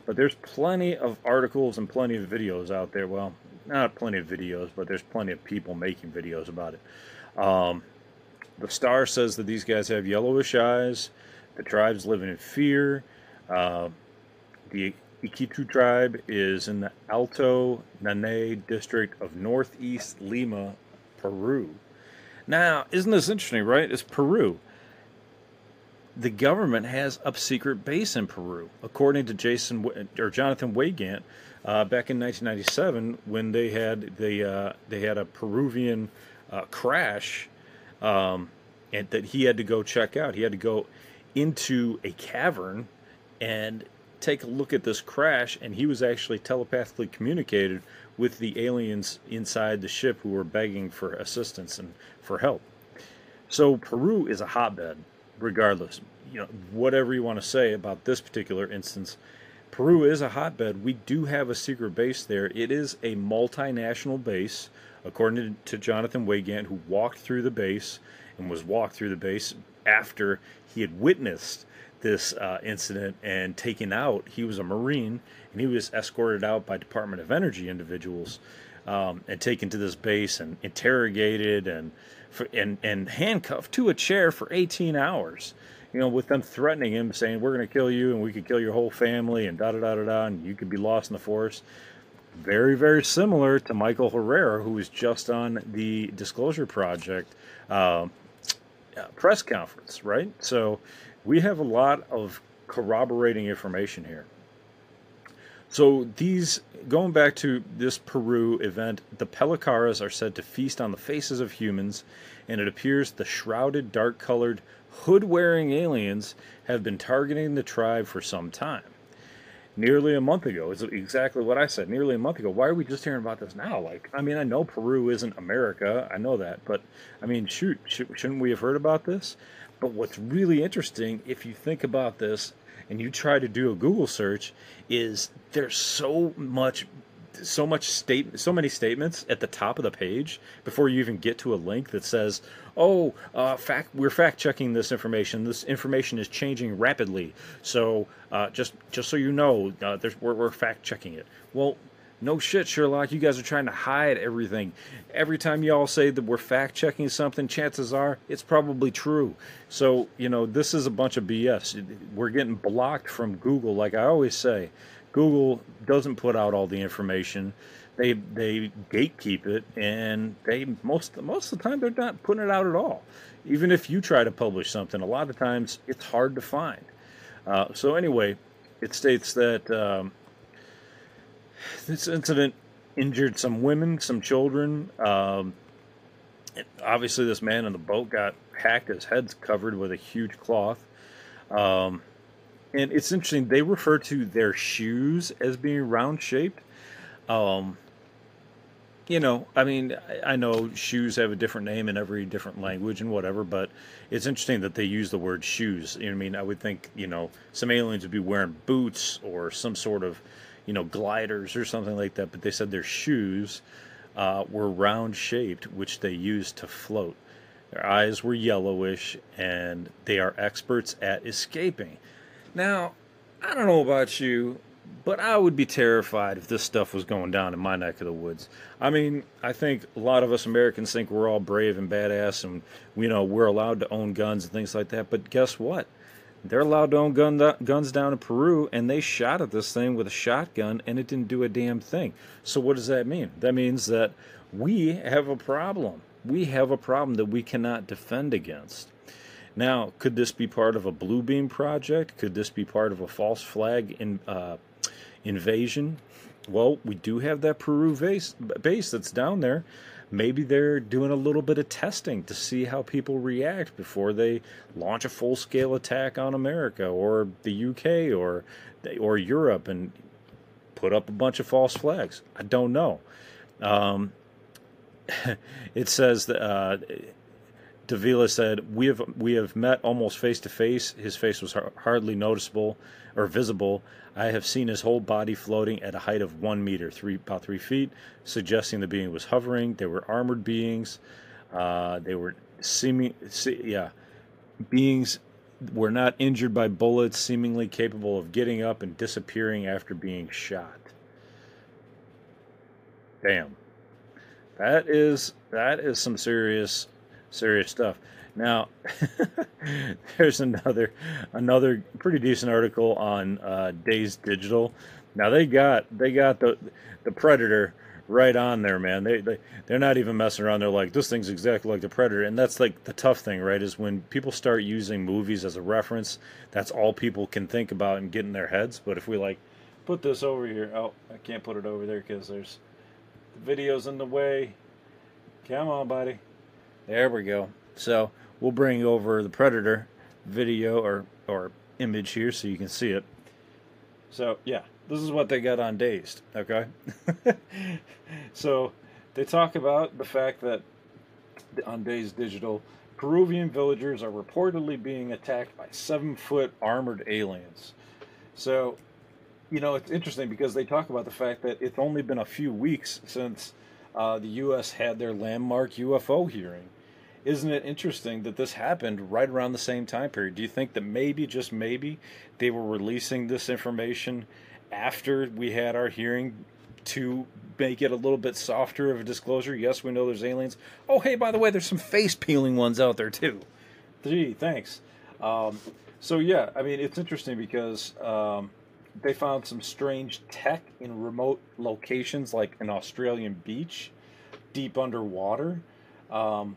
But 0.07 0.17
there's 0.17 0.35
plenty 0.37 0.97
of 0.97 1.19
articles 1.25 1.79
and 1.79 1.89
plenty 1.89 2.17
of 2.17 2.27
videos 2.27 2.71
out 2.71 2.93
there. 2.93 3.09
Well, 3.09 3.33
not 3.67 3.95
plenty 3.95 4.19
of 4.19 4.27
videos, 4.27 4.71
but 4.75 4.89
there's 4.89 5.03
plenty 5.03 5.33
of 5.33 5.43
people 5.45 5.75
making 5.75 6.13
videos 6.13 6.49
about 6.49 6.75
it. 6.75 7.41
Um, 7.41 7.83
the 8.59 8.69
Star 8.69 9.07
says 9.07 9.37
that 9.37 9.47
these 9.47 9.65
guys 9.65 9.89
have 9.89 10.07
yellowish 10.07 10.55
eyes. 10.55 11.11
The 11.57 11.63
tribe's 11.63 12.07
living 12.07 12.29
in 12.29 12.37
fear. 12.37 13.05
Uh, 13.49 13.89
the 14.71 14.95
Ikitu 15.23 15.69
tribe 15.69 16.21
is 16.29 16.69
in 16.69 16.81
the 16.81 16.93
Alto 17.09 17.83
Nanay 18.03 18.67
district 18.67 19.21
of 19.21 19.37
northeast 19.37 20.21
Lima, 20.21 20.75
Peru. 21.19 21.75
Now, 22.47 22.87
isn't 22.91 23.11
this 23.11 23.29
interesting, 23.29 23.65
right? 23.65 23.91
It's 23.91 24.03
Peru. 24.03 24.59
The 26.17 26.31
government 26.31 26.87
has 26.87 27.19
a 27.25 27.35
secret 27.35 27.85
base 27.85 28.17
in 28.17 28.27
Peru, 28.27 28.71
according 28.83 29.27
to 29.27 29.35
Jason 29.35 29.87
or 30.19 30.31
Jonathan 30.31 30.75
Weygandt, 30.75 31.23
uh, 31.65 31.85
back 31.85 32.11
in 32.11 32.19
1997 32.19 33.19
when 33.27 33.53
they 33.53 33.71
had 33.71 34.17
the 34.17 34.51
uh, 34.51 34.73
they 34.89 35.01
had 35.01 35.19
a 35.19 35.25
Peruvian 35.25 36.11
uh, 36.51 36.63
crash, 36.71 37.49
um, 38.01 38.51
and 38.93 39.09
that 39.11 39.27
he 39.27 39.45
had 39.45 39.57
to 39.57 39.65
go 39.65 39.83
check 39.83 40.17
out. 40.17 40.35
He 40.35 40.43
had 40.43 40.53
to 40.53 40.59
go 40.59 40.87
into 41.35 42.01
a 42.03 42.11
cavern 42.13 42.89
and 43.41 43.85
take 44.21 44.43
a 44.43 44.47
look 44.47 44.73
at 44.73 44.85
this 44.85 45.01
crash, 45.01 45.59
and 45.61 45.75
he 45.75 45.87
was 45.87 46.03
actually 46.03 46.39
telepathically 46.39 47.07
communicated 47.07 47.83
with 48.19 48.39
the 48.39 48.65
aliens 48.65 49.19
inside 49.31 49.81
the 49.81 49.89
ship 49.89 50.21
who 50.23 50.29
were 50.29 50.45
begging 50.45 50.91
for 50.91 51.15
assistance 51.15 51.79
and 51.79 51.95
for 52.21 52.39
help. 52.39 52.61
So 53.49 53.77
Peru 53.79 54.27
is 54.27 54.41
a 54.41 54.47
hotbed, 54.47 54.99
regardless. 55.39 56.01
You 56.33 56.41
know, 56.41 56.49
whatever 56.71 57.15
you 57.15 57.23
want 57.23 57.41
to 57.41 57.47
say 57.47 57.73
about 57.73 58.05
this 58.05 58.21
particular 58.21 58.71
instance, 58.71 59.17
Peru 59.71 60.05
is 60.05 60.21
a 60.21 60.31
hotbed. 60.31 60.85
We 60.85 60.95
do 60.95 61.27
have 61.27 61.49
a 61.49 61.55
secret 61.55 61.95
base 61.95 62.25
there. 62.25 62.47
It 62.55 62.73
is 62.73 62.97
a 63.03 63.15
multinational 63.15 64.23
base, 64.23 64.69
according 65.05 65.57
to 65.65 65.79
Jonathan 65.79 66.27
Weygandt, 66.27 66.67
who 66.67 66.81
walked 66.89 67.19
through 67.19 67.43
the 67.43 67.51
base 67.51 68.01
and 68.37 68.51
was 68.51 68.65
walked 68.65 68.95
through 68.95 69.11
the 69.11 69.17
base 69.17 69.55
after 69.87 70.41
he 70.75 70.81
had 70.81 71.01
witnessed 71.01 71.67
this 72.01 72.33
uh, 72.33 72.59
incident 72.63 73.17
and 73.23 73.57
taken 73.57 73.93
out. 73.93 74.29
He 74.29 74.45
was 74.45 74.59
a 74.59 74.65
Marine 74.65 75.21
and 75.53 75.61
he 75.61 75.67
was 75.67 75.93
escorted 75.93 76.43
out 76.43 76.67
by 76.67 76.79
Department 76.79 77.21
of 77.21 77.31
Energy 77.31 77.69
individuals 77.69 78.39
um, 78.87 79.23
and 79.29 79.41
taken 79.41 79.69
to 79.71 79.79
this 79.79 79.95
base 79.95 80.41
and 80.41 80.57
interrogated 80.63 81.69
and 81.69 81.93
for, 82.31 82.49
and 82.53 82.79
and 82.83 83.09
handcuffed 83.09 83.73
to 83.73 83.89
a 83.89 83.95
chair 83.95 84.33
for 84.33 84.49
18 84.51 84.97
hours 84.97 85.55
you 85.93 86.01
know, 86.01 86.09
with 86.09 86.29
them 86.29 86.43
threatening 86.43 86.93
him, 86.93 87.13
saying, 87.13 87.41
We're 87.41 87.55
going 87.55 87.67
to 87.67 87.73
kill 87.73 87.91
you 87.91 88.13
and 88.13 88.23
we 88.23 88.33
could 88.33 88.47
kill 88.47 88.61
your 88.61 88.73
whole 88.73 88.91
family 88.91 89.47
and 89.47 89.59
da 89.59 89.73
da 89.73 89.81
da 89.81 89.95
da 89.97 90.05
da, 90.05 90.27
and 90.27 90.45
you 90.45 90.55
could 90.55 90.71
be 90.71 90.77
lost 90.77 91.11
in 91.11 91.15
the 91.15 91.21
forest. 91.21 91.63
Very, 92.37 92.77
very 92.77 93.03
similar 93.03 93.59
to 93.59 93.75
Michael 93.75 94.11
Herrera, 94.11 94.63
who 94.63 94.71
was 94.71 94.89
just 94.89 95.31
on 95.31 95.61
the 95.73 96.09
Disclosure 96.09 96.65
Project 96.65 97.35
uh, 97.69 98.07
press 99.17 99.43
conference, 99.43 100.05
right? 100.05 100.31
So 100.39 100.79
we 101.25 101.41
have 101.41 101.59
a 101.59 101.65
lot 101.65 102.09
of 102.11 102.41
corroborating 102.67 103.47
information 103.47 104.05
here. 104.05 104.27
So 105.73 106.09
these 106.17 106.61
going 106.89 107.13
back 107.13 107.37
to 107.37 107.63
this 107.77 107.97
Peru 107.97 108.59
event, 108.59 109.03
the 109.17 109.27
Pelicaras 109.27 110.05
are 110.05 110.11
said 110.11 110.35
to 110.35 110.43
feast 110.43 110.81
on 110.81 110.91
the 110.91 110.97
faces 110.97 111.39
of 111.39 111.53
humans, 111.53 112.03
and 112.49 112.61
it 112.61 112.67
appears 112.67 113.13
the 113.13 113.25
shrouded, 113.25 113.93
dark-colored 113.93 114.63
hood 114.91 115.23
wearing 115.23 115.73
aliens 115.73 116.35
have 116.65 116.83
been 116.83 116.99
targeting 116.99 117.55
the 117.55 117.63
tribe 117.63 118.07
for 118.07 118.21
some 118.21 118.51
time. 118.51 118.83
nearly 119.77 120.15
a 120.15 120.21
month 120.21 120.47
ago. 120.47 120.71
is 120.71 120.83
exactly 120.83 121.43
what 121.43 121.59
I 121.59 121.67
said 121.67 121.89
nearly 121.89 122.15
a 122.15 122.19
month 122.19 122.39
ago. 122.39 122.51
Why 122.51 122.67
are 122.67 122.75
we 122.75 122.85
just 122.85 123.05
hearing 123.05 123.21
about 123.21 123.41
this 123.41 123.55
now? 123.55 123.81
Like, 123.81 124.11
I 124.13 124.21
mean, 124.21 124.37
I 124.37 124.45
know 124.45 124.65
Peru 124.65 125.11
isn't 125.11 125.39
America, 125.39 126.09
I 126.13 126.19
know 126.19 126.37
that, 126.37 126.65
but 126.65 126.83
I 127.23 127.27
mean, 127.27 127.47
shoot, 127.47 127.79
shouldn't 127.87 128.41
we 128.41 128.51
have 128.51 128.61
heard 128.61 128.77
about 128.77 129.05
this? 129.05 129.37
But 129.81 129.93
what's 129.93 130.19
really 130.19 130.63
interesting, 130.63 131.23
if 131.27 131.47
you 131.47 131.55
think 131.55 131.83
about 131.83 132.19
this 132.19 132.53
and 132.89 133.01
you 133.01 133.11
try 133.11 133.39
to 133.39 133.49
do 133.49 133.73
a 133.73 133.75
Google 133.75 134.07
search, 134.07 134.53
is 134.89 135.31
there's 135.53 135.77
so 135.77 136.35
much 136.37 136.87
so 137.43 137.67
much 137.67 137.89
state 137.89 138.39
so 138.39 138.53
many 138.53 138.69
statements 138.69 139.25
at 139.29 139.41
the 139.41 139.47
top 139.47 139.79
of 139.79 139.83
the 139.83 139.91
page 139.91 140.41
before 140.65 140.89
you 140.89 141.01
even 141.01 141.17
get 141.17 141.39
to 141.39 141.55
a 141.55 141.57
link 141.57 141.91
that 141.91 142.05
says 142.05 142.43
oh 142.77 143.15
uh, 143.35 143.57
fact 143.57 143.95
we're 143.95 144.11
fact 144.11 144.39
checking 144.39 144.73
this 144.73 144.93
information. 144.93 145.45
This 145.45 145.65
information 145.65 146.19
is 146.19 146.29
changing 146.29 146.79
rapidly. 146.79 147.35
So 147.63 148.09
uh, 148.33 148.51
just 148.51 148.75
just 148.91 149.09
so 149.09 149.17
you 149.17 149.33
know 149.33 149.73
uh, 149.83 149.99
we're, 150.21 150.35
we're 150.35 150.51
fact 150.51 150.83
checking 150.83 151.15
it. 151.15 151.27
Well 151.53 151.77
no 152.23 152.39
shit 152.39 152.69
sherlock. 152.69 153.13
You 153.13 153.19
guys 153.19 153.39
are 153.39 153.43
trying 153.43 153.65
to 153.65 153.73
hide 153.73 154.19
everything. 154.19 154.73
Every 155.15 155.39
time 155.39 155.63
y'all 155.63 155.87
say 155.87 156.11
that 156.11 156.23
we're 156.23 156.37
fact 156.37 156.75
checking 156.75 157.09
something 157.09 157.49
chances 157.49 157.95
are 157.95 158.19
it's 158.29 158.43
probably 158.43 158.91
true. 158.91 159.35
So 159.69 160.09
you 160.17 160.29
know 160.29 160.47
this 160.47 160.75
is 160.75 160.87
a 160.87 160.91
bunch 160.91 161.17
of 161.17 161.25
bs 161.25 161.85
we're 162.15 162.31
getting 162.31 162.55
blocked 162.55 163.09
from 163.09 163.37
google 163.37 163.75
like 163.75 163.95
i 163.95 164.05
always 164.05 164.35
say 164.35 164.71
Google 165.13 165.61
doesn't 165.87 166.17
put 166.17 166.37
out 166.37 166.55
all 166.55 166.67
the 166.67 166.81
information. 166.81 167.53
They 167.97 168.13
they 168.13 168.71
gatekeep 168.91 169.47
it, 169.47 169.65
and 169.77 170.37
they 170.45 170.67
most 170.83 171.17
most 171.21 171.53
of 171.53 171.59
the 171.59 171.69
time 171.69 171.81
they're 171.81 171.91
not 171.91 172.23
putting 172.23 172.45
it 172.45 172.51
out 172.51 172.67
at 172.67 172.75
all. 172.75 173.03
Even 173.45 173.73
if 173.73 173.91
you 173.91 174.01
try 174.01 174.25
to 174.25 174.31
publish 174.31 174.71
something, 174.71 175.01
a 175.01 175.07
lot 175.07 175.29
of 175.29 175.39
times 175.39 175.79
it's 175.87 176.05
hard 176.05 176.35
to 176.37 176.41
find. 176.41 176.85
Uh, 177.47 177.67
so 177.75 177.95
anyway, 177.95 178.37
it 178.81 178.95
states 178.95 179.35
that 179.35 179.71
um, 179.71 180.13
this 181.87 182.07
incident 182.07 182.55
injured 182.97 183.39
some 183.39 183.63
women, 183.63 183.99
some 183.99 184.21
children. 184.21 184.91
Um, 184.99 185.55
obviously, 186.83 187.25
this 187.25 187.43
man 187.43 187.65
in 187.65 187.73
the 187.73 187.79
boat 187.79 188.11
got 188.11 188.35
hacked. 188.57 188.89
His 188.89 189.05
head's 189.05 189.35
covered 189.35 189.77
with 189.77 189.93
a 189.93 189.97
huge 189.97 190.39
cloth. 190.39 190.83
Um, 191.51 192.03
and 192.73 192.93
it's 192.93 193.13
interesting 193.13 193.49
they 193.49 193.63
refer 193.63 193.99
to 193.99 194.25
their 194.25 194.53
shoes 194.53 195.33
as 195.41 195.57
being 195.57 195.89
round 195.89 196.23
shaped. 196.23 196.61
Um 197.29 197.77
you 199.11 199.19
know 199.19 199.45
i 199.57 199.65
mean 199.65 199.97
I, 200.25 200.37
know 200.37 200.73
shoes 200.75 201.17
have 201.17 201.33
a 201.33 201.37
different 201.37 201.65
name 201.65 201.89
in 201.89 201.97
every 201.97 202.25
different 202.25 202.61
language 202.61 203.01
and 203.01 203.11
whatever 203.11 203.43
but 203.43 203.69
it's 204.09 204.25
interesting 204.25 204.61
that 204.61 204.77
they 204.77 204.85
use 204.85 205.11
the 205.11 205.19
word 205.19 205.43
shoes. 205.45 205.97
You 206.01 206.07
know 206.07 206.13
i 206.13 206.15
mean 206.15 206.37
i 206.37 206.43
would 206.43 206.61
think 206.61 206.91
you 206.95 207.09
know 207.09 207.29
some 207.53 207.73
aliens 207.73 208.05
would 208.05 208.13
be 208.13 208.21
wearing 208.21 208.55
boots 208.67 209.19
or 209.25 209.51
some 209.51 209.75
sort 209.75 210.05
of 210.05 210.21
you 210.65 210.73
know 210.73 210.85
gliders 210.85 211.57
or 211.57 211.65
something 211.65 211.97
like 211.97 212.15
that 212.15 212.31
but 212.31 212.43
they 212.43 212.53
said 212.53 212.71
their 212.71 212.85
shoes 212.85 213.63
uh, 214.17 214.45
were 214.49 214.71
round 214.71 215.17
shaped 215.17 215.65
which 215.73 216.01
they 216.01 216.13
used 216.13 216.57
to 216.57 216.67
float. 216.69 217.17
Their 217.73 217.87
eyes 217.87 218.23
were 218.23 218.35
yellowish 218.35 219.17
and 219.37 219.91
they 220.05 220.21
are 220.21 220.35
experts 220.39 220.95
at 221.03 221.27
escaping 221.27 221.97
now, 222.55 222.93
I 223.43 223.55
don't 223.55 223.67
know 223.67 223.81
about 223.81 224.21
you, 224.21 224.59
but 225.05 225.21
I 225.21 225.37
would 225.37 225.57
be 225.57 225.67
terrified 225.67 226.37
if 226.37 226.47
this 226.47 226.63
stuff 226.63 226.93
was 226.93 227.05
going 227.05 227.31
down 227.31 227.55
in 227.55 227.61
my 227.61 227.77
neck 227.77 228.01
of 228.01 228.07
the 228.07 228.13
woods. 228.13 228.49
I 228.81 228.91
mean, 228.91 229.25
I 229.43 229.53
think 229.53 229.85
a 229.97 230.01
lot 230.01 230.23
of 230.23 230.33
us 230.33 230.47
Americans 230.47 230.93
think 230.93 231.11
we're 231.11 231.29
all 231.29 231.41
brave 231.41 231.79
and 231.79 231.91
badass, 231.91 232.45
and 232.45 232.63
you 232.97 233.09
know 233.09 233.25
we're 233.25 233.47
allowed 233.47 233.81
to 233.81 233.89
own 233.91 234.13
guns 234.13 234.45
and 234.45 234.53
things 234.53 234.75
like 234.75 234.89
that. 234.89 235.11
But 235.11 235.31
guess 235.31 235.59
what? 235.59 235.87
They're 236.45 236.61
allowed 236.61 236.91
to 236.93 236.97
own 236.97 237.13
gun, 237.13 237.41
uh, 237.41 237.57
guns 237.63 237.93
down 237.93 238.13
in 238.13 238.19
Peru, 238.19 238.69
and 238.73 238.89
they 238.89 239.01
shot 239.01 239.41
at 239.43 239.51
this 239.51 239.73
thing 239.73 239.95
with 239.95 240.07
a 240.07 240.11
shotgun, 240.11 240.81
and 240.87 240.99
it 240.99 241.07
didn't 241.07 241.29
do 241.29 241.43
a 241.43 241.49
damn 241.49 241.81
thing. 241.81 242.15
So 242.43 242.61
what 242.61 242.77
does 242.77 242.87
that 242.87 243.07
mean? 243.07 243.31
That 243.41 243.53
means 243.53 243.87
that 243.87 244.13
we 244.53 244.95
have 244.95 245.29
a 245.29 245.37
problem. 245.37 246.03
We 246.25 246.47
have 246.47 246.71
a 246.71 246.77
problem 246.77 247.15
that 247.17 247.27
we 247.27 247.43
cannot 247.43 247.87
defend 247.87 248.33
against. 248.33 248.89
Now, 249.57 249.93
could 249.99 250.17
this 250.17 250.33
be 250.33 250.47
part 250.47 250.77
of 250.77 250.87
a 250.87 250.93
blue 250.93 251.23
beam 251.23 251.49
project? 251.49 252.17
Could 252.17 252.35
this 252.35 252.51
be 252.51 252.65
part 252.65 252.93
of 252.93 253.01
a 253.01 253.09
false 253.09 253.43
flag 253.43 253.97
in, 253.99 254.21
uh, 254.27 254.57
invasion? 255.25 255.99
Well, 256.49 256.79
we 256.85 256.95
do 256.95 257.19
have 257.19 257.41
that 257.43 257.59
Peru 257.59 257.97
base, 257.97 258.35
base 258.63 258.91
that's 258.91 259.11
down 259.11 259.41
there. 259.41 259.65
Maybe 260.11 260.43
they're 260.43 260.81
doing 260.81 261.11
a 261.11 261.17
little 261.17 261.43
bit 261.43 261.59
of 261.59 261.69
testing 261.69 262.25
to 262.25 262.35
see 262.35 262.65
how 262.65 262.83
people 262.83 263.21
react 263.21 263.77
before 263.77 264.13
they 264.13 264.43
launch 264.75 265.05
a 265.05 265.09
full 265.09 265.37
scale 265.37 265.75
attack 265.75 266.19
on 266.19 266.35
America 266.35 266.87
or 266.87 267.29
the 267.43 267.67
UK 267.67 268.19
or 268.19 268.45
or 268.99 269.19
Europe 269.19 269.69
and 269.69 269.93
put 270.75 270.93
up 270.93 271.09
a 271.09 271.13
bunch 271.13 271.39
of 271.39 271.47
false 271.47 271.77
flags. 271.77 272.23
I 272.35 272.43
don't 272.43 272.73
know. 272.73 272.99
Um, 273.61 274.13
it 275.75 275.89
says 275.89 276.27
that. 276.27 276.43
Uh, 276.43 276.79
Davila 277.91 278.29
said, 278.29 278.73
"We 278.73 278.87
have 278.87 279.03
we 279.17 279.33
have 279.33 279.57
met 279.57 279.81
almost 279.83 280.17
face 280.17 280.39
to 280.41 280.49
face. 280.49 280.93
His 280.93 281.17
face 281.17 281.43
was 281.43 281.57
hardly 281.79 282.15
noticeable 282.15 282.79
or 283.17 283.27
visible. 283.27 283.83
I 284.15 284.27
have 284.27 284.47
seen 284.47 284.69
his 284.69 284.83
whole 284.83 285.01
body 285.01 285.35
floating 285.35 285.83
at 285.83 285.97
a 285.97 285.99
height 285.99 286.23
of 286.23 286.41
one 286.41 286.63
meter, 286.63 286.93
three 286.93 287.17
about 287.17 287.43
three 287.43 287.59
feet, 287.59 287.91
suggesting 288.23 288.79
the 288.79 288.87
being 288.87 289.11
was 289.11 289.25
hovering. 289.25 289.75
They 289.75 289.87
were 289.87 290.05
armored 290.07 290.45
beings. 290.45 291.01
Uh, 291.53 291.99
they 291.99 292.15
were 292.15 292.37
seeming, 292.61 293.13
see, 293.29 293.61
yeah, 293.65 293.89
beings 294.69 295.19
were 295.75 295.91
not 295.91 296.15
injured 296.21 296.55
by 296.55 296.69
bullets, 296.69 297.19
seemingly 297.19 297.67
capable 297.67 298.21
of 298.21 298.31
getting 298.31 298.63
up 298.63 298.85
and 298.85 298.97
disappearing 298.97 299.67
after 299.67 299.97
being 299.97 300.29
shot. 300.29 300.79
Damn, 303.21 303.57
that 304.59 304.89
is 304.89 305.35
that 305.51 305.81
is 305.81 305.99
some 305.99 306.17
serious." 306.17 306.87
Serious 307.31 307.71
stuff. 307.71 307.99
Now, 308.37 308.69
there's 310.17 310.41
another 310.41 310.93
another 311.33 311.83
pretty 311.99 312.19
decent 312.19 312.51
article 312.51 312.95
on 312.95 313.39
uh, 313.39 313.73
Dazed 313.85 314.23
Digital. 314.23 314.73
Now 315.15 315.31
they 315.31 315.47
got 315.47 315.87
they 315.97 316.13
got 316.13 316.41
the 316.41 316.57
the 317.05 317.13
Predator 317.13 317.75
right 318.09 318.35
on 318.35 318.63
there, 318.63 318.79
man. 318.79 319.05
They 319.05 319.21
they 319.21 319.39
they're 319.67 319.79
not 319.79 319.97
even 319.97 320.17
messing 320.17 320.45
around. 320.45 320.61
They're 320.61 320.69
like 320.69 320.93
this 320.93 321.09
thing's 321.11 321.29
exactly 321.29 321.71
like 321.71 321.81
the 321.81 321.89
Predator, 321.89 322.25
and 322.25 322.39
that's 322.39 322.61
like 322.61 322.85
the 322.85 322.93
tough 322.93 323.19
thing, 323.19 323.41
right? 323.41 323.63
Is 323.63 323.79
when 323.79 324.03
people 324.03 324.33
start 324.33 324.63
using 324.63 325.05
movies 325.05 325.45
as 325.45 325.57
a 325.57 325.63
reference. 325.63 326.19
That's 326.51 326.71
all 326.71 326.93
people 326.93 327.27
can 327.27 327.47
think 327.47 327.73
about 327.73 327.99
and 327.99 328.13
get 328.13 328.25
in 328.25 328.33
their 328.33 328.49
heads. 328.49 328.81
But 328.85 328.97
if 328.97 329.09
we 329.09 329.17
like 329.17 329.39
put 329.87 330.03
this 330.03 330.23
over 330.23 330.47
here, 330.47 330.71
oh, 330.75 330.93
I 331.13 331.17
can't 331.19 331.43
put 331.43 331.57
it 331.57 331.67
over 331.67 331.87
there 331.87 332.05
because 332.07 332.29
there's 332.29 332.59
the 333.45 333.55
videos 333.55 333.87
in 333.87 333.99
the 333.99 334.07
way. 334.07 334.55
Come 335.49 335.69
on, 335.69 335.89
buddy. 335.89 336.19
There 336.91 337.09
we 337.09 337.23
go. 337.23 337.51
So 337.77 338.11
we'll 338.41 338.51
bring 338.51 338.85
over 338.85 339.23
the 339.23 339.29
Predator 339.29 339.87
video 340.27 340.81
or, 340.83 341.07
or 341.29 341.53
image 341.79 342.11
here 342.11 342.33
so 342.33 342.49
you 342.49 342.59
can 342.59 342.67
see 342.67 342.91
it. 342.91 343.05
So 344.11 344.39
yeah, 344.45 344.63
this 344.89 344.99
is 344.99 345.13
what 345.13 345.29
they 345.29 345.41
got 345.41 345.61
on 345.61 345.77
Dazed, 345.77 346.23
okay? 346.35 346.67
so 348.33 348.73
they 349.15 349.25
talk 349.25 349.55
about 349.55 349.99
the 349.99 350.05
fact 350.05 350.41
that 350.41 350.63
on 351.65 351.85
Dazed 351.85 352.17
Digital, 352.17 352.61
Peruvian 352.97 353.51
villagers 353.51 354.03
are 354.03 354.11
reportedly 354.11 354.83
being 354.83 355.13
attacked 355.13 355.57
by 355.57 355.69
seven 355.71 356.17
foot 356.17 356.53
armored 356.61 357.05
aliens. 357.07 357.73
So, 358.35 358.79
you 359.49 359.61
know, 359.61 359.77
it's 359.77 359.93
interesting 359.93 360.29
because 360.29 360.55
they 360.55 360.65
talk 360.65 360.91
about 360.91 361.05
the 361.05 361.13
fact 361.13 361.43
that 361.43 361.63
it's 361.63 361.79
only 361.79 362.03
been 362.03 362.19
a 362.19 362.25
few 362.25 362.53
weeks 362.53 363.01
since 363.07 363.53
uh, 363.95 364.19
the 364.19 364.27
U.S. 364.27 364.73
had 364.73 364.99
their 364.99 365.13
landmark 365.13 365.75
UFO 365.75 366.29
hearing 366.29 366.69
isn't 367.25 367.51
it 367.51 367.65
interesting 367.65 368.23
that 368.23 368.37
this 368.37 368.55
happened 368.55 369.13
right 369.13 369.29
around 369.29 369.53
the 369.53 369.59
same 369.59 369.87
time 369.87 370.11
period? 370.11 370.35
Do 370.35 370.43
you 370.43 370.49
think 370.49 370.73
that 370.73 370.83
maybe, 370.83 371.27
just 371.27 371.53
maybe, 371.53 371.99
they 372.39 372.51
were 372.51 372.67
releasing 372.67 373.27
this 373.27 373.49
information 373.49 374.27
after 374.73 375.29
we 375.35 375.53
had 375.53 375.77
our 375.77 375.89
hearing 375.89 376.45
to 376.87 377.27
make 377.59 377.83
it 377.83 377.91
a 377.91 377.97
little 377.97 378.19
bit 378.19 378.37
softer 378.37 378.91
of 378.91 379.01
a 379.01 379.05
disclosure? 379.05 379.55
Yes, 379.55 379.85
we 379.85 379.93
know 379.93 380.07
there's 380.07 380.25
aliens. 380.25 380.57
Oh, 380.89 381.01
hey, 381.01 381.15
by 381.15 381.31
the 381.31 381.39
way, 381.39 381.51
there's 381.51 381.67
some 381.67 381.79
face 381.79 382.15
peeling 382.15 382.57
ones 382.57 382.81
out 382.81 382.97
there 382.97 383.11
too. 383.11 383.41
Gee, 384.03 384.33
thanks. 384.33 384.81
Um, 385.21 385.59
so 386.01 386.19
yeah, 386.19 386.51
I 386.57 386.63
mean, 386.63 386.81
it's 386.81 386.97
interesting 386.97 387.37
because 387.37 387.93
um, 388.01 388.51
they 389.03 389.13
found 389.13 389.45
some 389.45 389.61
strange 389.61 390.23
tech 390.31 390.63
in 390.81 391.03
remote 391.03 391.41
locations, 391.59 392.33
like 392.33 392.57
an 392.61 392.71
Australian 392.71 393.35
beach, 393.45 393.91
deep 394.55 394.79
underwater. 394.79 395.61
Um, 396.11 396.57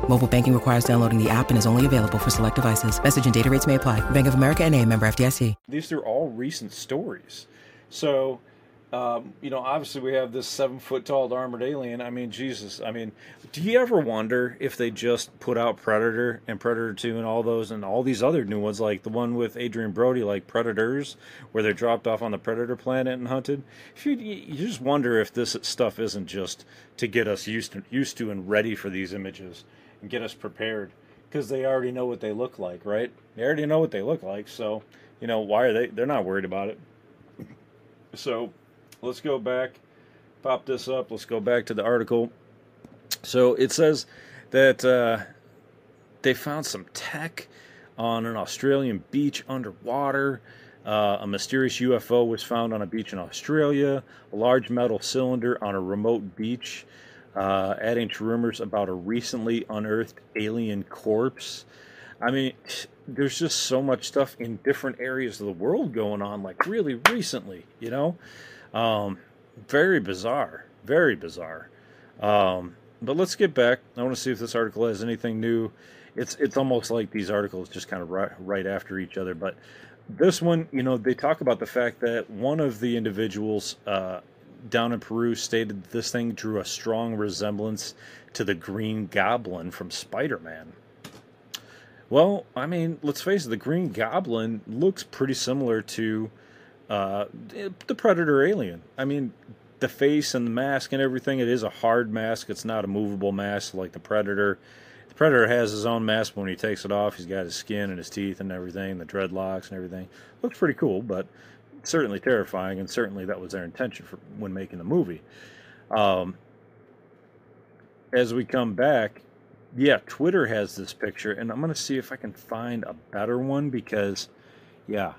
Mobile 0.11 0.27
banking 0.27 0.53
requires 0.53 0.83
downloading 0.83 1.23
the 1.23 1.29
app 1.29 1.51
and 1.51 1.57
is 1.57 1.65
only 1.65 1.85
available 1.85 2.19
for 2.19 2.29
select 2.29 2.57
devices. 2.57 3.01
Message 3.01 3.23
and 3.23 3.33
data 3.33 3.49
rates 3.49 3.65
may 3.65 3.75
apply. 3.75 4.01
Bank 4.09 4.27
of 4.27 4.33
America 4.33 4.61
and 4.65 4.75
a 4.75 4.85
member 4.85 5.05
FDIC. 5.05 5.55
These 5.69 5.93
are 5.93 6.01
all 6.01 6.27
recent 6.27 6.73
stories. 6.73 7.47
So, 7.89 8.41
um, 8.91 9.31
you 9.39 9.49
know, 9.49 9.59
obviously 9.59 10.01
we 10.01 10.13
have 10.15 10.33
this 10.33 10.47
seven 10.47 10.79
foot 10.79 11.05
tall 11.05 11.33
armored 11.33 11.63
alien. 11.63 12.01
I 12.01 12.09
mean, 12.09 12.29
Jesus. 12.29 12.81
I 12.81 12.91
mean, 12.91 13.13
do 13.53 13.61
you 13.61 13.79
ever 13.79 14.01
wonder 14.01 14.57
if 14.59 14.75
they 14.75 14.91
just 14.91 15.39
put 15.39 15.57
out 15.57 15.77
Predator 15.77 16.41
and 16.45 16.59
Predator 16.59 16.93
2 16.93 17.15
and 17.15 17.25
all 17.25 17.41
those 17.41 17.71
and 17.71 17.85
all 17.85 18.03
these 18.03 18.21
other 18.21 18.43
new 18.43 18.59
ones, 18.59 18.81
like 18.81 19.03
the 19.03 19.09
one 19.09 19.35
with 19.35 19.55
Adrien 19.55 19.91
Brody, 19.91 20.25
like 20.25 20.45
Predators, 20.45 21.15
where 21.53 21.63
they're 21.63 21.71
dropped 21.71 22.05
off 22.05 22.21
on 22.21 22.31
the 22.31 22.37
Predator 22.37 22.75
planet 22.75 23.13
and 23.13 23.29
hunted? 23.29 23.63
You, 24.03 24.11
you 24.11 24.67
just 24.67 24.81
wonder 24.81 25.21
if 25.21 25.31
this 25.31 25.55
stuff 25.61 25.99
isn't 25.99 26.27
just 26.27 26.65
to 26.97 27.07
get 27.07 27.29
us 27.29 27.47
used 27.47 27.71
to, 27.71 27.83
used 27.89 28.17
to 28.17 28.29
and 28.29 28.49
ready 28.49 28.75
for 28.75 28.89
these 28.89 29.13
images 29.13 29.63
and 30.01 30.09
get 30.09 30.21
us 30.21 30.33
prepared 30.33 30.91
because 31.29 31.47
they 31.49 31.65
already 31.65 31.91
know 31.91 32.05
what 32.05 32.19
they 32.19 32.31
look 32.31 32.59
like, 32.59 32.85
right? 32.85 33.11
They 33.35 33.43
already 33.43 33.65
know 33.65 33.79
what 33.79 33.91
they 33.91 34.01
look 34.01 34.23
like, 34.23 34.47
so 34.47 34.83
you 35.19 35.27
know 35.27 35.39
why 35.39 35.65
are 35.65 35.73
they? 35.73 35.87
They're 35.87 36.05
not 36.05 36.25
worried 36.25 36.45
about 36.45 36.69
it. 36.69 36.79
So 38.13 38.51
let's 39.01 39.21
go 39.21 39.39
back, 39.39 39.79
pop 40.43 40.65
this 40.65 40.87
up. 40.87 41.11
Let's 41.11 41.25
go 41.25 41.39
back 41.39 41.65
to 41.67 41.73
the 41.73 41.83
article. 41.83 42.31
So 43.23 43.53
it 43.53 43.71
says 43.71 44.05
that 44.49 44.83
uh, 44.83 45.25
they 46.21 46.33
found 46.33 46.65
some 46.65 46.85
tech 46.93 47.47
on 47.97 48.25
an 48.25 48.35
Australian 48.35 49.03
beach 49.11 49.43
underwater. 49.47 50.41
Uh, 50.85 51.19
a 51.21 51.27
mysterious 51.27 51.79
UFO 51.79 52.27
was 52.27 52.41
found 52.41 52.73
on 52.73 52.81
a 52.81 52.85
beach 52.85 53.13
in 53.13 53.19
Australia. 53.19 54.03
A 54.33 54.35
large 54.35 54.69
metal 54.69 54.99
cylinder 54.99 55.63
on 55.63 55.75
a 55.75 55.79
remote 55.79 56.35
beach, 56.35 56.85
uh, 57.35 57.75
adding 57.81 58.09
to 58.09 58.23
rumors 58.23 58.59
about 58.59 58.89
a 58.89 58.93
recently 58.93 59.65
unearthed 59.69 60.19
alien 60.35 60.83
corpse. 60.83 61.65
I 62.21 62.31
mean, 62.31 62.53
there's 63.07 63.39
just 63.39 63.61
so 63.61 63.81
much 63.81 64.07
stuff 64.07 64.35
in 64.39 64.59
different 64.63 64.99
areas 64.99 65.39
of 65.39 65.47
the 65.47 65.53
world 65.53 65.93
going 65.93 66.21
on, 66.21 66.43
like 66.43 66.65
really 66.65 66.95
recently, 67.09 67.65
you 67.79 67.89
know? 67.89 68.17
Um, 68.73 69.17
very 69.67 69.99
bizarre. 69.99 70.65
Very 70.85 71.15
bizarre. 71.15 71.69
Um, 72.19 72.75
but 73.01 73.17
let's 73.17 73.35
get 73.35 73.53
back. 73.53 73.79
I 73.97 74.03
want 74.03 74.15
to 74.15 74.21
see 74.21 74.31
if 74.31 74.39
this 74.39 74.55
article 74.55 74.87
has 74.87 75.03
anything 75.03 75.39
new. 75.39 75.71
It's 76.15 76.35
it's 76.35 76.57
almost 76.57 76.91
like 76.91 77.09
these 77.11 77.31
articles 77.31 77.69
just 77.69 77.87
kind 77.87 78.03
of 78.03 78.11
right, 78.11 78.31
right 78.39 78.67
after 78.67 78.99
each 78.99 79.17
other. 79.17 79.33
But 79.33 79.55
this 80.09 80.41
one, 80.41 80.67
you 80.71 80.83
know, 80.83 80.97
they 80.97 81.13
talk 81.13 81.41
about 81.41 81.59
the 81.59 81.65
fact 81.65 82.01
that 82.01 82.29
one 82.29 82.59
of 82.59 82.79
the 82.79 82.97
individuals 82.97 83.77
uh, 83.87 84.19
down 84.69 84.93
in 84.93 84.99
Peru 84.99 85.35
stated 85.35 85.85
this 85.85 86.11
thing 86.11 86.31
drew 86.31 86.59
a 86.59 86.65
strong 86.65 87.15
resemblance 87.15 87.95
to 88.33 88.43
the 88.43 88.53
Green 88.53 89.07
Goblin 89.07 89.71
from 89.71 89.91
Spider 89.91 90.39
Man. 90.39 90.73
Well, 92.09 92.45
I 92.55 92.65
mean, 92.65 92.99
let's 93.01 93.21
face 93.21 93.45
it, 93.45 93.49
the 93.49 93.57
Green 93.57 93.89
Goblin 93.89 94.61
looks 94.67 95.03
pretty 95.03 95.33
similar 95.33 95.81
to 95.81 96.29
uh, 96.89 97.25
the 97.87 97.95
Predator 97.95 98.45
alien. 98.45 98.81
I 98.97 99.05
mean, 99.05 99.31
the 99.79 99.87
face 99.87 100.35
and 100.35 100.45
the 100.45 100.51
mask 100.51 100.91
and 100.91 101.01
everything, 101.01 101.39
it 101.39 101.47
is 101.47 101.63
a 101.63 101.69
hard 101.69 102.11
mask. 102.11 102.49
It's 102.49 102.65
not 102.65 102.83
a 102.83 102.87
movable 102.87 103.31
mask 103.31 103.73
like 103.73 103.93
the 103.93 103.99
Predator. 103.99 104.59
The 105.07 105.15
Predator 105.15 105.47
has 105.47 105.71
his 105.71 105.85
own 105.85 106.05
mask 106.05 106.35
but 106.35 106.41
when 106.41 106.49
he 106.49 106.55
takes 106.55 106.83
it 106.83 106.91
off. 106.91 107.15
He's 107.15 107.25
got 107.25 107.45
his 107.45 107.55
skin 107.55 107.89
and 107.89 107.97
his 107.97 108.09
teeth 108.09 108.41
and 108.41 108.51
everything, 108.51 108.97
the 108.97 109.05
dreadlocks 109.05 109.69
and 109.69 109.77
everything. 109.77 110.09
Looks 110.41 110.57
pretty 110.57 110.73
cool, 110.73 111.01
but 111.01 111.27
certainly 111.83 112.19
terrifying, 112.19 112.79
and 112.79 112.89
certainly 112.89 113.25
that 113.25 113.39
was 113.39 113.53
their 113.53 113.63
intention 113.63 114.05
for 114.05 114.17
when 114.37 114.53
making 114.53 114.77
the 114.77 114.83
movie. 114.83 115.21
Um, 115.89 116.35
as 118.13 118.33
we 118.33 118.45
come 118.45 118.73
back, 118.73 119.21
yeah, 119.75 119.99
Twitter 120.05 120.47
has 120.47 120.75
this 120.75 120.93
picture, 120.93 121.31
and 121.31 121.51
I'm 121.51 121.59
going 121.59 121.73
to 121.73 121.79
see 121.79 121.97
if 121.97 122.11
I 122.11 122.17
can 122.17 122.33
find 122.33 122.83
a 122.83 122.93
better 123.11 123.37
one 123.39 123.69
because, 123.69 124.29
yeah, 124.87 125.13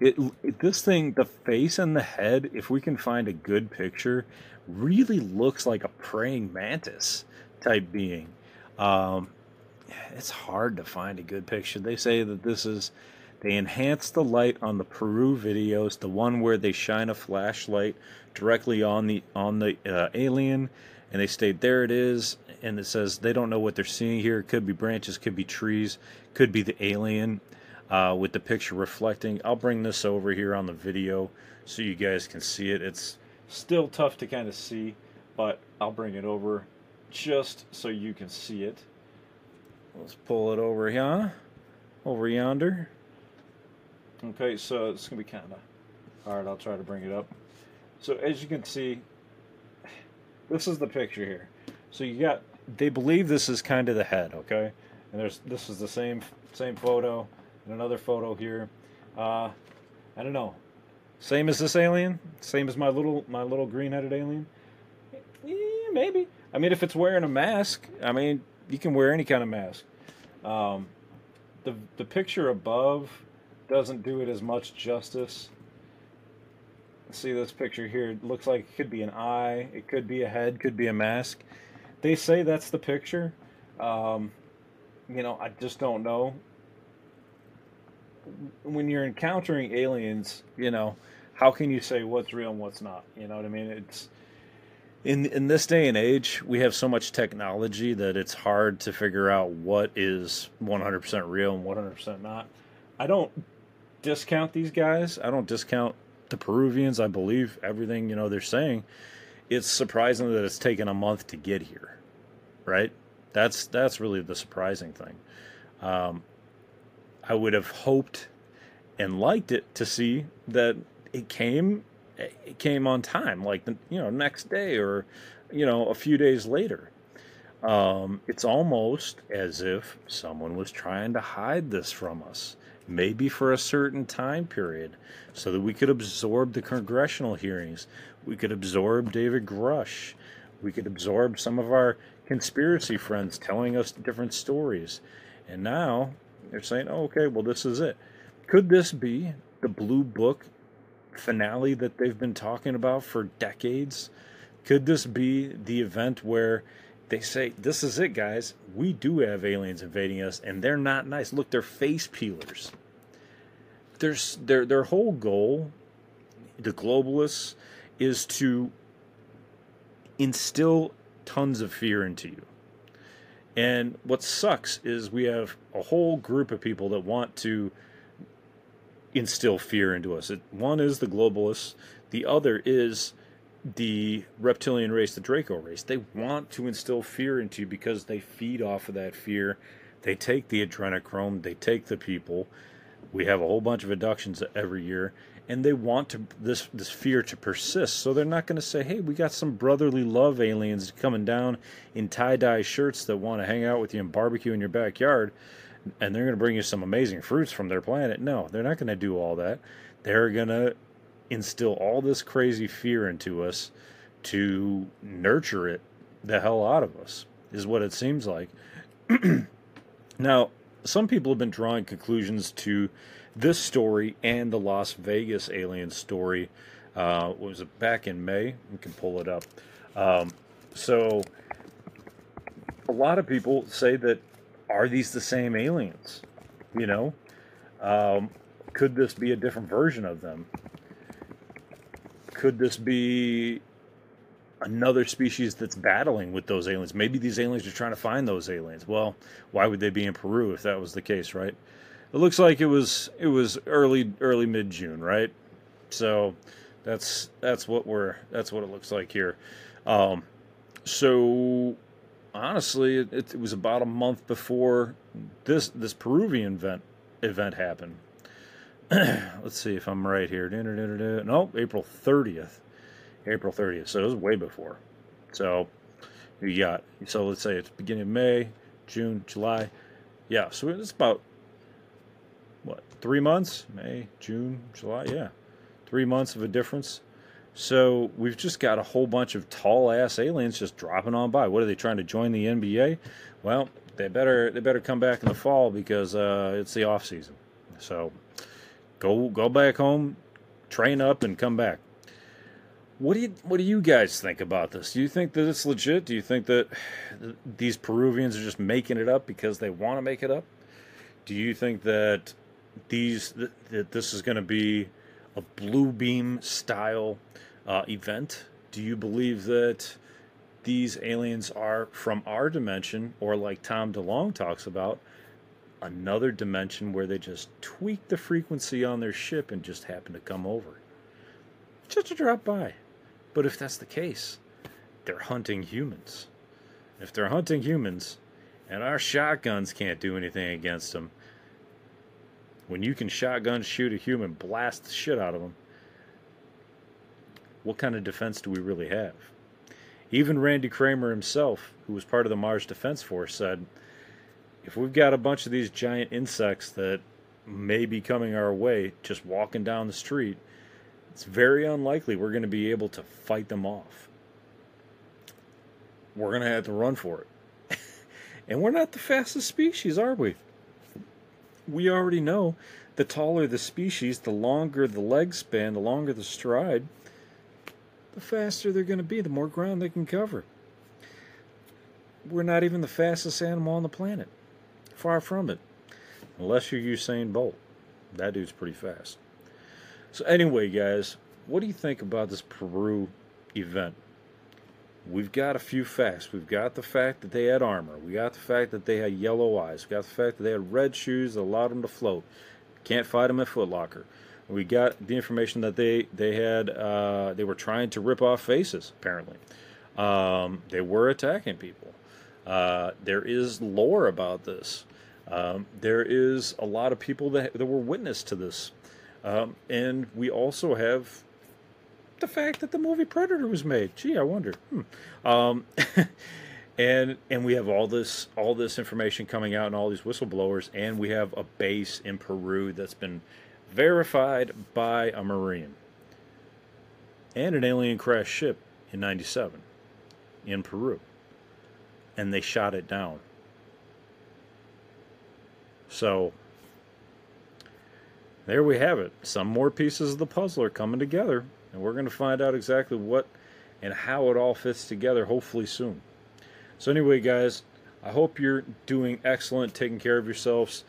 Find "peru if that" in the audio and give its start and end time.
250.12-250.78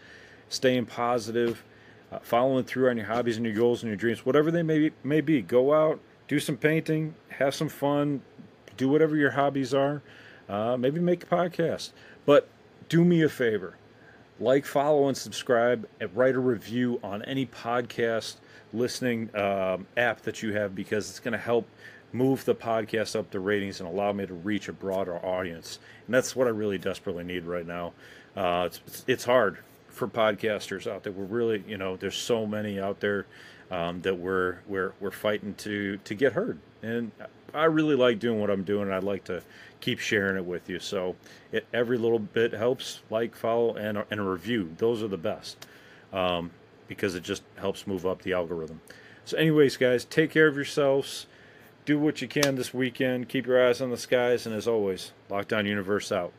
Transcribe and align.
staying 0.49 0.85
positive 0.85 1.63
uh, 2.11 2.19
following 2.21 2.63
through 2.63 2.89
on 2.89 2.97
your 2.97 3.05
hobbies 3.05 3.37
and 3.37 3.45
your 3.45 3.55
goals 3.55 3.83
and 3.83 3.89
your 3.89 3.97
dreams, 3.97 4.25
whatever 4.25 4.51
they 4.51 4.63
may 4.63 4.79
be, 4.79 4.91
may 5.03 5.21
be. 5.21 5.41
Go 5.41 5.73
out, 5.73 5.99
do 6.27 6.39
some 6.39 6.57
painting, 6.57 7.15
have 7.29 7.55
some 7.55 7.69
fun, 7.69 8.21
do 8.77 8.89
whatever 8.89 9.15
your 9.15 9.31
hobbies 9.31 9.73
are. 9.73 10.01
Uh, 10.47 10.77
maybe 10.77 10.99
make 10.99 11.23
a 11.23 11.27
podcast. 11.27 11.91
But 12.25 12.47
do 12.89 13.03
me 13.03 13.23
a 13.23 13.29
favor 13.29 13.75
like, 14.39 14.65
follow, 14.65 15.07
and 15.07 15.15
subscribe, 15.15 15.87
and 15.99 16.13
write 16.15 16.35
a 16.35 16.39
review 16.39 16.99
on 17.03 17.21
any 17.23 17.45
podcast 17.45 18.35
listening 18.73 19.33
um, 19.35 19.87
app 19.95 20.21
that 20.21 20.43
you 20.43 20.53
have 20.53 20.75
because 20.75 21.09
it's 21.09 21.19
going 21.19 21.31
to 21.31 21.37
help 21.37 21.67
move 22.11 22.43
the 22.45 22.55
podcast 22.55 23.17
up 23.17 23.29
the 23.31 23.39
ratings 23.39 23.79
and 23.79 23.87
allow 23.87 24.11
me 24.11 24.25
to 24.25 24.33
reach 24.33 24.67
a 24.67 24.73
broader 24.73 25.15
audience. 25.25 25.79
And 26.05 26.13
that's 26.13 26.35
what 26.35 26.47
I 26.47 26.49
really 26.49 26.77
desperately 26.77 27.23
need 27.23 27.45
right 27.45 27.65
now. 27.65 27.93
Uh, 28.35 28.63
it's, 28.67 29.05
it's 29.07 29.23
hard 29.23 29.59
for 29.87 30.07
podcasters 30.07 30.89
out 30.89 31.03
there. 31.03 31.13
We're 31.13 31.25
really, 31.25 31.63
you 31.67 31.77
know, 31.77 31.95
there's 31.95 32.17
so 32.17 32.45
many 32.45 32.79
out 32.79 32.99
there 32.99 33.25
um, 33.71 34.01
that 34.01 34.15
we're 34.15 34.59
we're 34.67 34.93
we're 34.99 35.11
fighting 35.11 35.55
to 35.55 35.97
to 35.97 36.13
get 36.13 36.33
heard. 36.33 36.59
And 36.83 37.11
I 37.55 37.65
really 37.65 37.95
like 37.95 38.19
doing 38.19 38.39
what 38.39 38.49
I'm 38.49 38.63
doing. 38.63 38.83
And 38.83 38.93
I'd 38.93 39.03
like 39.03 39.23
to 39.25 39.41
keep 39.79 39.99
sharing 39.99 40.37
it 40.37 40.45
with 40.45 40.69
you. 40.69 40.79
So 40.79 41.15
it, 41.51 41.65
every 41.73 41.97
little 41.97 42.19
bit 42.19 42.53
helps. 42.53 43.01
Like, 43.09 43.35
follow, 43.35 43.75
and 43.75 44.03
and 44.09 44.19
a 44.19 44.23
review. 44.23 44.73
Those 44.77 45.01
are 45.01 45.07
the 45.07 45.17
best 45.17 45.65
um, 46.13 46.51
because 46.87 47.15
it 47.15 47.23
just 47.23 47.43
helps 47.57 47.87
move 47.87 48.05
up 48.05 48.21
the 48.21 48.33
algorithm. 48.33 48.81
So, 49.25 49.37
anyways, 49.37 49.77
guys, 49.77 50.05
take 50.05 50.31
care 50.31 50.47
of 50.47 50.55
yourselves. 50.55 51.25
Do 51.85 51.99
what 51.99 52.21
you 52.21 52.27
can 52.27 52.55
this 52.55 52.73
weekend. 52.73 53.29
Keep 53.29 53.47
your 53.47 53.67
eyes 53.67 53.81
on 53.81 53.91
the 53.91 53.97
skies, 53.97 54.45
and 54.45 54.55
as 54.55 54.67
always, 54.67 55.11
Lockdown 55.29 55.65
Universe 55.65 56.11
out. 56.11 56.31